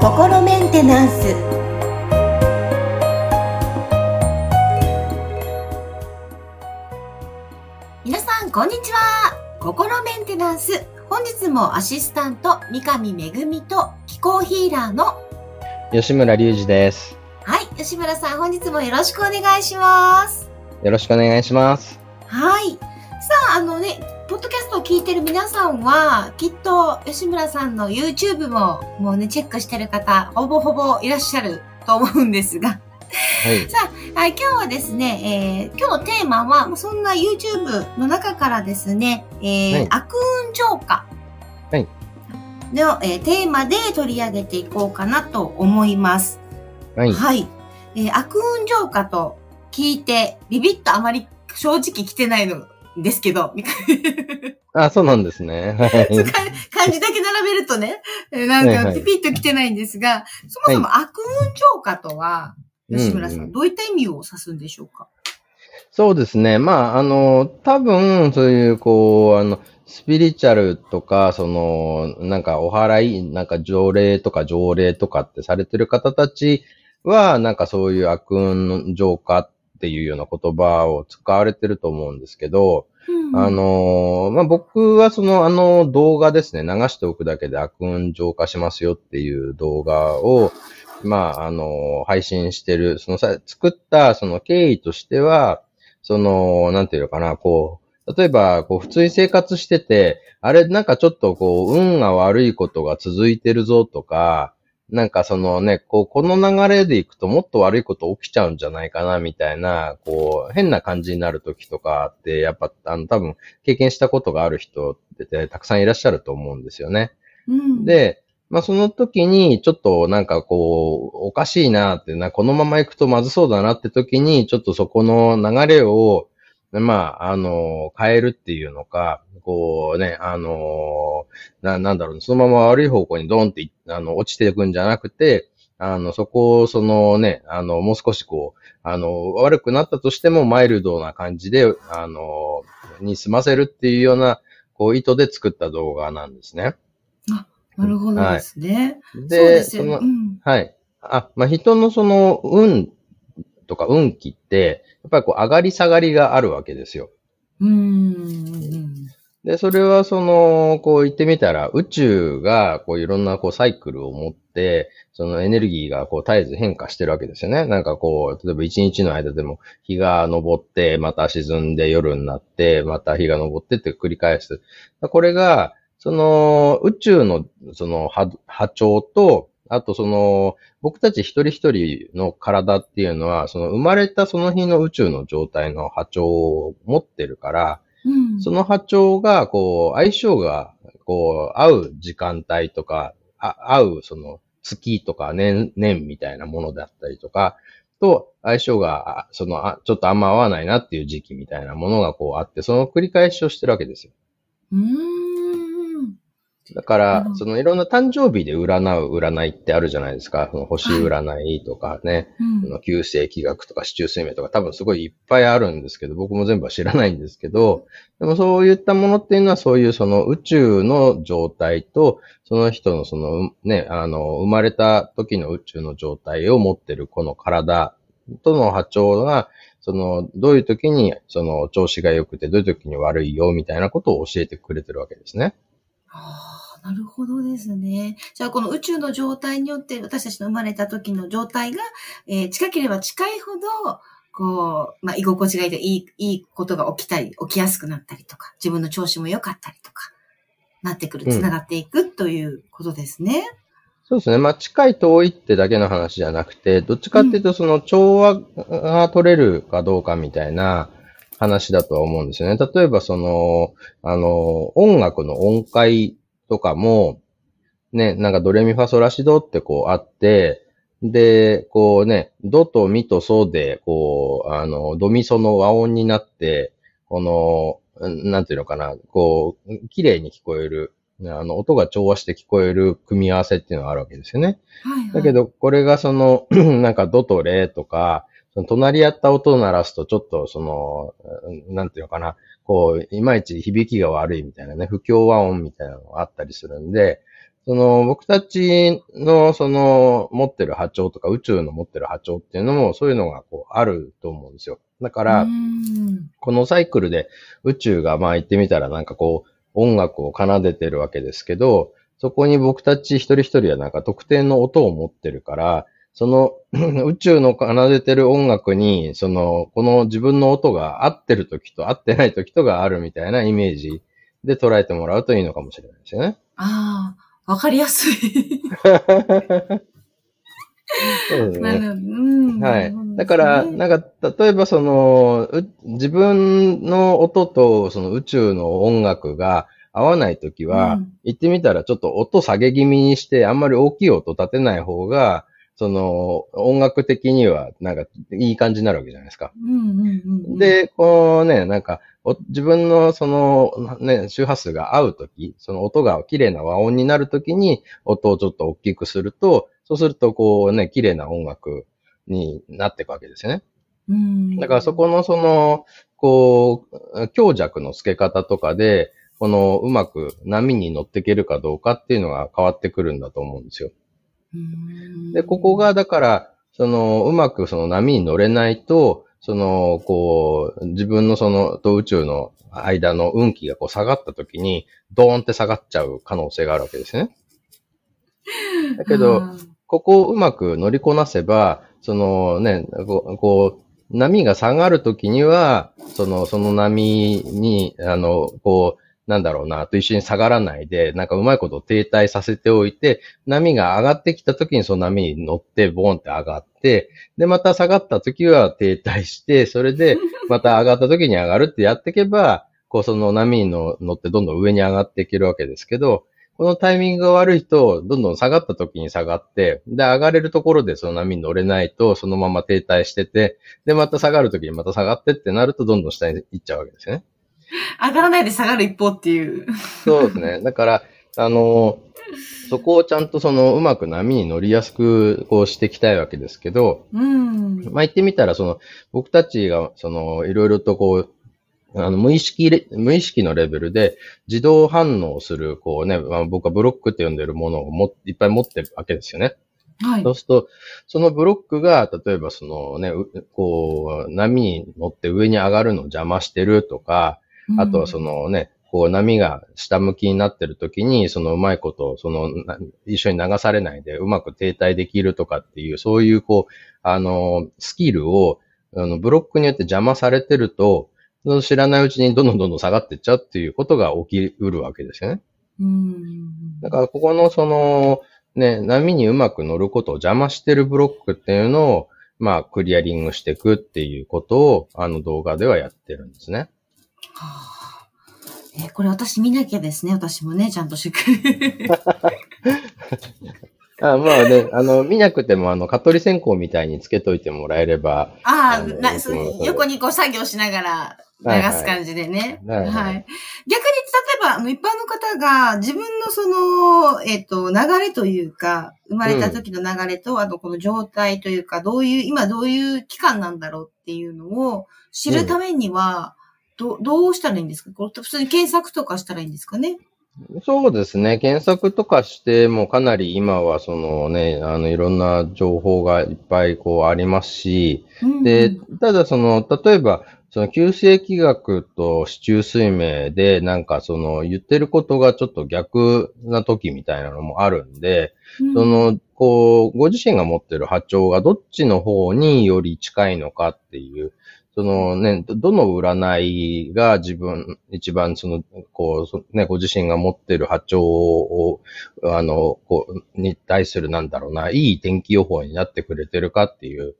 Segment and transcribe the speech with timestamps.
[0.00, 1.34] 心メンテナンス。
[8.04, 9.34] 皆さんこんにちは。
[9.60, 10.84] 心メンテナンス。
[11.10, 15.20] 本日もアシスタント三上恵と気候ヒーラーの
[15.92, 17.18] 吉村隆二です。
[17.44, 20.48] はい吉村さん本日もよろしくお願いします。
[20.82, 21.98] よろしくお願いします。
[22.26, 22.72] はい。
[22.72, 22.78] さ
[23.54, 33.60] ああのねポッドキャストを聞いてる皆さんは、きっと吉村さんの YouTube ももうね、チェックしてる方、ほぼほぼいらっしゃると思うんですが、はい。
[33.70, 40.14] さあ、はい、今日はですね、えー今日のテーマは、もうそんな YouTube の中からですね、えーはい悪
[40.48, 41.06] 運浄化
[41.70, 41.86] はい
[42.72, 46.40] の、えーテーマで取り上げていこうかなと思います。
[46.96, 47.12] はい。
[47.12, 47.46] はい。
[47.94, 49.38] えー悪運浄化と
[49.70, 52.64] 聞いて、ビビッとあまり正直来てないの
[52.96, 53.74] ですけど、みたい
[54.74, 55.72] あ、そうなんですね。
[55.72, 55.78] は。
[55.78, 56.06] ない
[56.70, 58.02] 漢字だけ並べるとね、
[58.32, 62.56] えーなんかはいはいピピッと来てないんですが、そもそも悪運浄化とは、
[62.90, 65.08] 吉村さん、うんうんどういった意味を指すんでしょうか？
[65.90, 66.58] そうですね。
[66.58, 76.64] まあ、あの、多分、そういう、こう、あの、スピリチュアルとか、その、なんかお祓い、なんか条例とか条例とかってされてる方たち
[77.04, 82.86] は、なんかそういう悪運の浄化っていうような言葉を使われてると思うんですけど、
[83.34, 90.52] あ、のーまあ、僕はその、あの動画ですね、流しておくだけで悪運浄化しますよっていう動画を、
[91.02, 95.62] まあ、あのー配信してる、そのさ、作ったその経緯としては、
[96.02, 104.54] その、なんていうのかな、こう、例えば、こう、普通に生活してて、あれ、なんかちょっとこう、運が悪いことが続いてるぞとか、
[104.90, 117.12] なんかそのね、こう、この流れでいくともっと悪いこと起きちゃうんじゃないかな、みたいな、こう、変な感じになる時とかって、やっぱ、あの、多分、経験したことがある人ってたくさんいらっしゃると思うんですよね。
[117.48, 126.28] うん、で、まあその時に、ちょっとなんかこう、おかしいなってな、このまま行くとまずそうだなって時に、ちょっとそこの流れを、
[126.80, 131.26] まあ、あの、変えるっていうのか、こうね、あの、
[131.62, 135.48] な、なんだろう、そのまま悪い方向にドンってい、あの、落ちていくんじゃなくて、
[135.78, 142.62] あの、そこを、そのね、あの、もう少しこう、あの、悪くなったとしても、マイルドな感じで、あの、
[143.00, 144.40] に済ませるっていうような、
[144.72, 146.76] こう、意図で作った動画なんですね。
[147.76, 149.00] なるほどですね。
[149.12, 149.96] そうで、ですよね。
[149.96, 150.74] そのう、んはい。
[151.02, 152.92] あ、まあ、人のその、運
[153.64, 157.10] とか運気って、やっぱりこう、上がり下がりがあるわけですよ。
[157.60, 159.08] うーん。
[159.44, 167.66] で、それはその、こう言ってみたら、宇宙が、こういろんなこうサイクルを持って、そのエネルギーがこう絶えず変化してるわけですよね。
[167.66, 174.62] なんかこう、例えば一日の間でも日が昇って、また沈んで夜になって、また日が昇ってって繰り返す。
[175.02, 188.42] これが、その宇宙のその波波長と、あとその、僕たち一人一人の体っていうのは、その生まれたその日の宇宙の状態の波長を持ってるから、うん。
[188.42, 190.74] その波長が、こう、相性が、
[191.06, 197.56] こう、合う時間帯とか、あ合う、その、月とか年、年みたいなものだったりとか、
[198.00, 204.12] と、相性が、あその、あちょっとあんま合わないなっていう時期みたいなものがこうあって、その繰り返しをしてるわけですよ。
[204.72, 205.23] うーん。
[206.72, 210.48] だからう、んそのいろんな誕生日で占う占いってあるじゃないですか。
[210.50, 217.86] その星占いとかね、うんその旧世紀学とか四柱推命とか多分すごいいっぱいあるんですけど、僕も全部は知らないんですけど、
[218.18, 227.94] でもそういったものっていうのはそういうその宇宙の状態と、その人のそのうね、あの、生まれた時の宇宙の状態を持ってるこの体
[228.42, 229.48] との波長が、
[229.80, 235.54] その、どういう時にその調子が良くて、どういう時に悪いよみたいなことを教えてくれてるわけですね。
[236.16, 238.16] ああ、なるほどですね。
[238.34, 241.82] じゃあ、この宇宙の状態によって、私たちの生まれた時の状態が、
[242.28, 244.00] えー近ければ近いほど、
[244.32, 250.12] こう、まあ、居心地がいいといい、いいことが起きたり、起きやすくなったりとか、自分の調子も良かったりとか、
[250.82, 253.42] なってくる、うんつながっていくということですね。
[254.04, 254.38] そうですね。
[254.38, 260.90] まあ、近い遠いってだけの話じゃなくて、どっちかっていうと、その調和が取れるかどうかみたいな
[261.38, 262.58] 話だとは思うんですよね。
[262.74, 266.16] 例えば、その、あの、音楽の音階
[266.48, 267.20] とかも、
[267.92, 270.62] ね、なんかドレミファソラシドってこうあって、
[271.02, 276.72] で、こうね、ドとミとソで、こう、あの、ドミソの和音になって、
[277.08, 284.58] この、うんなんていうのかな、こう、綺麗に聞こえる、あの、音が調和して聞こえる組み合わせっていうのがあるわけですよね。
[284.82, 285.12] はい、はい。
[285.12, 291.14] だけ、ど、これがその、 なんかドとレとか、その隣り合った音を鳴らすと、ちょっとその、
[291.68, 297.20] なんていうのかな、こう、いまいち響きが悪いみたいなね、不協和音みたいなのがあったりするんで、
[297.66, 304.78] その、僕たちの、その、持ってる波長とか、宇宙の持ってる波長っていうのも、そういうのが、こう、あると思うんですよ。
[305.00, 305.46] だから、
[306.40, 307.28] このサイクルで、
[307.62, 316.54] 宇宙が、まあ言ってみたら、なんかこう、音楽を奏でてるわけですけど、そこに僕たち一人一人はなんか特定の音を持ってるから、その
[317.04, 324.00] 宇宙の奏でてる音楽に、その、この自分の音が合ってる時と合ってない時とがあるみたいなイメージ
[324.44, 326.36] で捉えてもらうといいのかもしれないですよね。
[326.56, 327.16] あ
[327.46, 328.62] あ、わかりやすい。
[331.28, 331.80] そうですね。
[332.60, 332.94] はい。
[333.16, 334.04] だから、なんか、
[334.38, 335.48] 例えばその、
[335.82, 349.52] 自分の音とその宇宙の音楽が合わないときは、うん、言ってみたらちょっと音下げ気味にして、あんまり大きい音立てない方が、その、音楽的には、なんか、いい感じになるわけじゃないですか。
[350.56, 352.00] で、こうね、なんか、
[352.48, 361.86] 自分のその、ね、周波数が合うとき、その音が綺麗な和音になるときに、音をちょっと大きくすると、そうすると、こうね、綺麗な音楽
[362.28, 363.62] になっていくわけですよね。
[364.08, 364.56] うん。
[364.56, 365.86] だからそこのその、
[366.16, 373.90] こう、強弱の付け方とかで、このうまく波に乗っていけるかどうかっていうのが変わってくるんだと思うんですよ。
[375.32, 387.36] で、ここがだから、その、うまくその波に乗れないと、その、こう、自分のその、と宇宙の間の運気がこう下がった時に、ドーンって下がっちゃう可能性があるわけですね。
[388.96, 389.42] だけど、
[389.86, 392.86] ここをうまく乗りこなせば、そのね、
[393.38, 410.18] こう、波が下がるときには、その、その波に、あの、こう、なんだろうな、と一緒に下がらないで、なんかうまいこと停滞させておいて、波が上がってきた時にその波に乗ってボーンって上がって、で、また下がった時は停滞して、それで、
[410.48, 416.24] また上がった時に上がるってやっていけば、こうその波に乗ってどんどん上に上がっていけるわけですけど、
[416.56, 427.24] このタイミングが悪いと、どんどん下がった時に下がって、で、上がれるところでその波に乗れないと、そのまま停滞してて、で、また下がる時にまた下がってってなると、どんどん下に行っちゃうわけですよね。
[428.00, 429.66] 上がらないで下がる一方っていう。
[430.04, 430.60] そうですね。
[430.60, 431.02] だから、
[431.36, 431.98] あの、
[432.68, 437.84] そこをちゃんとそのうまく波に乗りやすくこうしていきたいわけですけど、うん。
[437.92, 438.78] まあ言ってみたら、その
[439.12, 441.30] 僕たちがそのいろいろとこう、
[441.96, 444.18] あの無意識、無意識のレベルで
[444.48, 449.54] 自動反応する、こうね、まあ、僕はブロックって呼んでるものをもいっぱい持ってるわけですよね。
[450.02, 450.22] はい。
[450.24, 450.68] そうすると、
[451.06, 453.12] そのブロックが、例えばそのね、
[453.52, 457.38] こう、波に乗って上に上がるのを邪魔してるとか、
[457.78, 462.50] あとはそのね、こう波が下向きになってる時に、そのうまいこと、その
[463.06, 466.72] 一緒に流されないでうまく停滞できるとかっていう、そういうこう、
[467.02, 468.60] あの、スキルを、
[468.96, 471.10] あの、ブロックによって邪魔されてると、
[471.62, 475.42] 知らないうちにどんどんどんどん下がっていっちゃうっていうことが起きうるわけですよね。
[475.80, 476.80] うん。
[476.80, 478.22] だからここのその、
[478.54, 482.08] ね、波にうまく乗ることを邪魔してるブロックっていうのを、
[482.38, 486.70] まあ、クリアリングしていくっていうことを、あの動画ではやってるんですね。
[487.34, 488.08] はあ、
[488.76, 490.12] えー、これ私見なきゃですね。
[490.12, 491.18] 私もね、ちゃんと祝。
[494.02, 498.34] あまあね、あの、見なくても、あの、蚊取り線香みたいにつけといてもらえれば。
[498.42, 499.12] ああ、な
[499.62, 502.60] 横にこう作業しながら流す感じでね。
[502.66, 503.26] はい、はいはい、
[503.66, 503.84] 逆に、例
[504.38, 516.34] えば、あの、一般の方が自分のその、えっ、ー、と、流れというか、生まれた時の流れと、うん、あとこの状態というか、どういう、今どういう期間なんだろうっていうのを知るためには、
[516.76, 517.90] ど、どうしたらいいんですか？
[517.92, 519.98] これ普通に検索とかしたらいいんですかね？
[520.64, 521.38] そうですね。
[521.38, 544.32] 検索とかしてもかなり今はそのね、あのいろんな情報がいっぱいこうありますし、うん、で、ただその、例えば、その旧世紀学と市中水明でなんかその言ってることがちょっと逆な時みたいなのもあるんで、うん、その、こう、ご自身が持ってる波長がどっちの方により近いのかっていう、
[544.76, 551.80] そのね、どの占いが自分、一番その、こう、ね、ご自身が持ってる波長を、
[552.24, 557.14] あの、こう、に対するなんだろうな、いい天気予報になってくれてるかっていう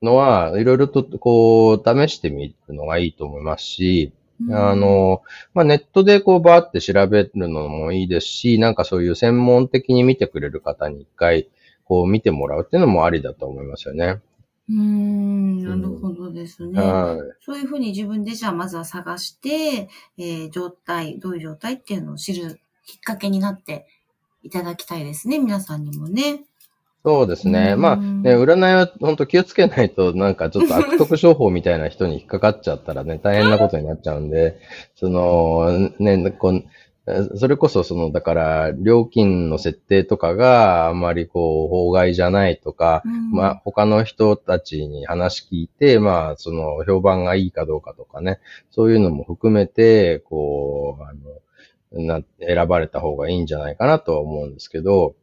[0.00, 4.12] のは、いろいろとこう、試してみるのがいいと思いますし、
[4.50, 5.22] あの、
[5.54, 11.48] まあ、ネットでこうバーって調べるのもいいですし、なんかそういう専門的に見てくれる方に一回
[11.84, 14.20] こう見てもらうっていうのもありだと思いますよね。
[14.68, 16.80] うん、なるほどですね。
[16.80, 19.88] はい、そういうふうに自分でじゃあまずは探して、
[20.18, 23.86] えー、状態、どういう状態っていうのを知るきっかけになって
[24.42, 25.38] いただきたいですね。
[25.38, 26.44] 皆さんにもね。
[27.04, 27.74] そうですね。
[27.74, 34.60] まあ、ね、占いは本当気をつけないと、なんかちょっと悪 徳商法みたいな人に引っかかっちゃったらね、大変なことになっちゃうんで、
[34.94, 36.64] その、ね、こう、
[37.36, 48.38] それこそ、その、だから、料金の設定とかがあんまりこう、法外じゃないとか、うん、まあ、他の人たちに話聞いて、まあ、その、評判がいいかどうかとかね、
[48.70, 51.12] そういうのも含めて、こう、あ
[51.98, 55.16] の、な、選ばれた方がいいんじゃないかなとは思うんですけど、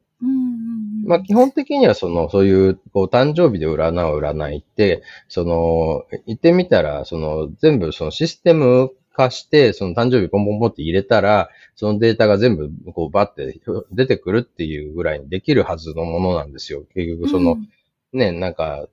[1.06, 13.60] まあ基本的にはその、そういう、こう、誕生日で占う占いって、その、言ってみたら、その、全部そのシステム化して、その誕生日ポンポンポンって入れたら、そのデータが全部、こう、バッて
[13.92, 16.84] 出てくるっていうぐらいにできるはずのものなんですよ。
[16.94, 17.56] 結局、その、う
[18.18, 18.88] ん、ね、なんか、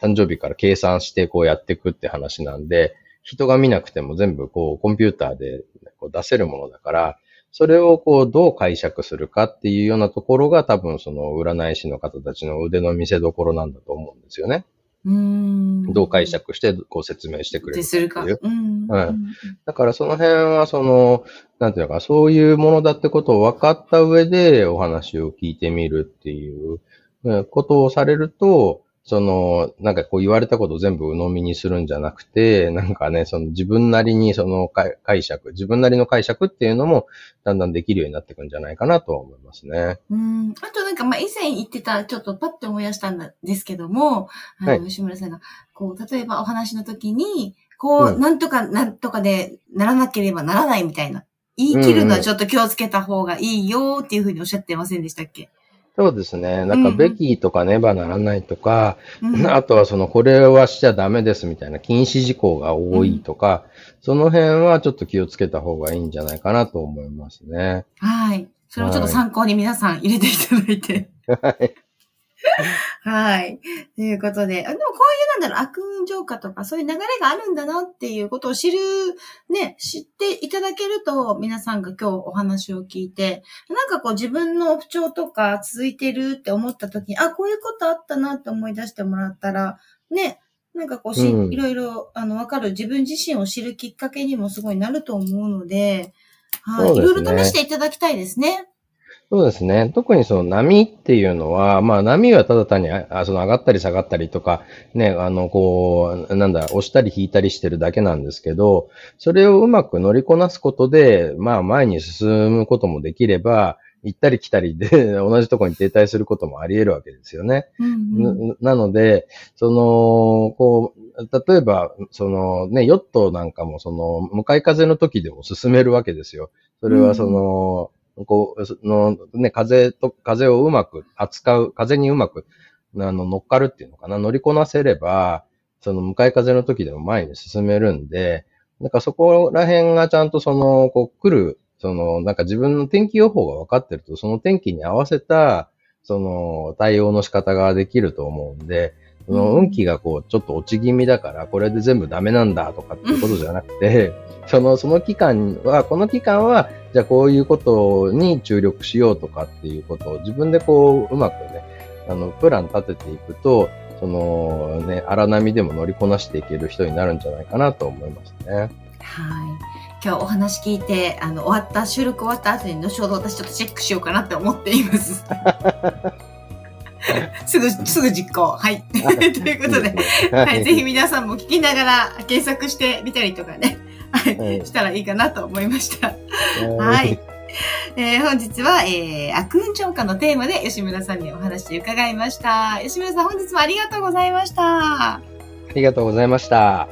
[0.00, 5.64] 誕生日から計算してこうやっていくって話なんで、人が見なくても全部こう、コンピューターで
[5.98, 7.18] こう出せるものだから、
[7.52, 14.64] それをこう、どう解釈するかっていうようなところが多分その占い師の方たちの腕の見せ所なんだと思うんですよね。
[15.06, 18.24] うんどう解釈してこう説明してくれるするか。
[18.24, 18.86] うん。
[18.86, 19.14] はい。
[19.66, 21.24] だからその辺はその、
[21.58, 26.80] なんていうのか、そういうものだってことを分かった上でお話を聞いてみるっていう
[27.50, 37.06] ことをされると、その、なんかこう言われたことを全部鵜呑みにするんじゃなくて、なんかね、その自分なりにその解釈、自分なりの解釈っていうのも
[37.44, 39.98] だんだんできるようになっていくんじゃないかなとは思いますね。
[40.10, 40.54] うん。
[40.62, 45.40] あとなんか、まあ以前言ってた、ちょっとパッと思い出したんですけども、あの、はい、吉村さんが、
[45.74, 51.24] こう、例えばお話の時に、こう、うん、なんとか、なんとかでならなければならないみたいな。
[51.56, 55.50] 言い切るのはちょっと気をつけた方がいいよっていうふうにおっしゃってませんでしたっけ？
[55.96, 56.64] そうですね。
[56.64, 63.70] なんか、べきとかねばならないとか、うん、あとはその、これはしちゃダメですみたいな禁止事項が多いとか、うん、
[64.00, 67.84] その辺はちょっと気をつけた方がいいんじゃないかなと思いますね。
[68.00, 68.48] はい。
[68.68, 71.10] それをちょっと参考に皆さん入れていただいて。
[71.28, 71.74] はい。
[73.06, 73.60] はい。
[73.96, 74.78] ということで、でもこうい
[75.38, 78.78] うなんだろう、悪運浄化とかそういう流れがあるんだなっていうことを知る、
[79.50, 89.78] ね、知っていただけると、皆さんが今日お話を聞いて、なんかこう自分の不調とか続いてるって思った時に、あ、こういうことあったなって思い出してもらったら、
[90.10, 90.40] ね、
[90.74, 96.14] なんかこうし、うん、いろいろ、あの、わかる自分自身を知るきっかけにもすごいなると思うので、
[96.62, 98.66] はい、ね、いろいろ試していただきたいですね。
[99.34, 99.90] そうですね。
[99.92, 104.62] 特にその波っていうのは、まあ波はただ単にあその上がったり下がったりとか、
[104.94, 114.88] ね、あの、こう、なんだ、押したり引いたりしてるだけなんですけど、それをうまく乗りこなすことで、まあ前に進むこともできれば、行ったり来たりで
[115.18, 117.66] 同じところに停滞することもあり得るわけですよね。
[117.80, 119.26] うんうん、なので、
[119.56, 126.50] その、こう、例えば、そのね、ヨットなんかもその、向かい風の時でも進めるわけですよ。
[126.80, 127.90] それはその、
[128.26, 132.46] こう、の、ね、風と、風をうまく扱う、風にうまく、
[132.96, 135.44] あの、乗っかるっていうのかな、乗りこなせれば、
[135.80, 138.46] その向かい風の時でも前に進めるんで、
[138.80, 145.70] なんかそこら辺がちゃんとその、こう来る、その、なんか自分の天気予報が分かってると、その天気に合わせた、
[146.02, 148.94] その、対応の仕方ができると思うんで、
[149.26, 154.12] その運気がこう、ちょっと落ち気味だから、これで全部ダメなんだとかっていうことじゃなくて、
[154.46, 161.64] その、その期間は、この期間は、じゃあこういうことに注力しようとかっていうことを自分でこう、うまくね、
[162.08, 163.68] あの、プラン立てていくと、
[164.00, 168.54] そのね、荒波でも乗りこなしていける人になるんじゃないかなと思いますね。
[168.54, 168.68] はい。
[170.04, 175.24] 今日お話聞いて、あの、終わった、収録終わった後に後ほど私ちょっとチェックしようかなって思っています。
[177.46, 178.56] すぐ、すぐ実行。
[178.56, 178.82] はい。
[178.92, 179.94] ということで、
[180.32, 183.78] はい、ぜひ皆さんも聞きながら検索してみたりとかね、
[184.12, 184.34] はい、
[184.64, 186.14] したらいいかなと思いました。
[186.78, 187.18] はい。
[187.96, 192.80] えー、本日は、えー、悪運超過のテーマで吉村さんにお話伺いました。
[192.82, 195.14] 吉村さん、本日もありがとうございました。
[195.14, 195.20] あ
[195.74, 196.88] りがとうございました。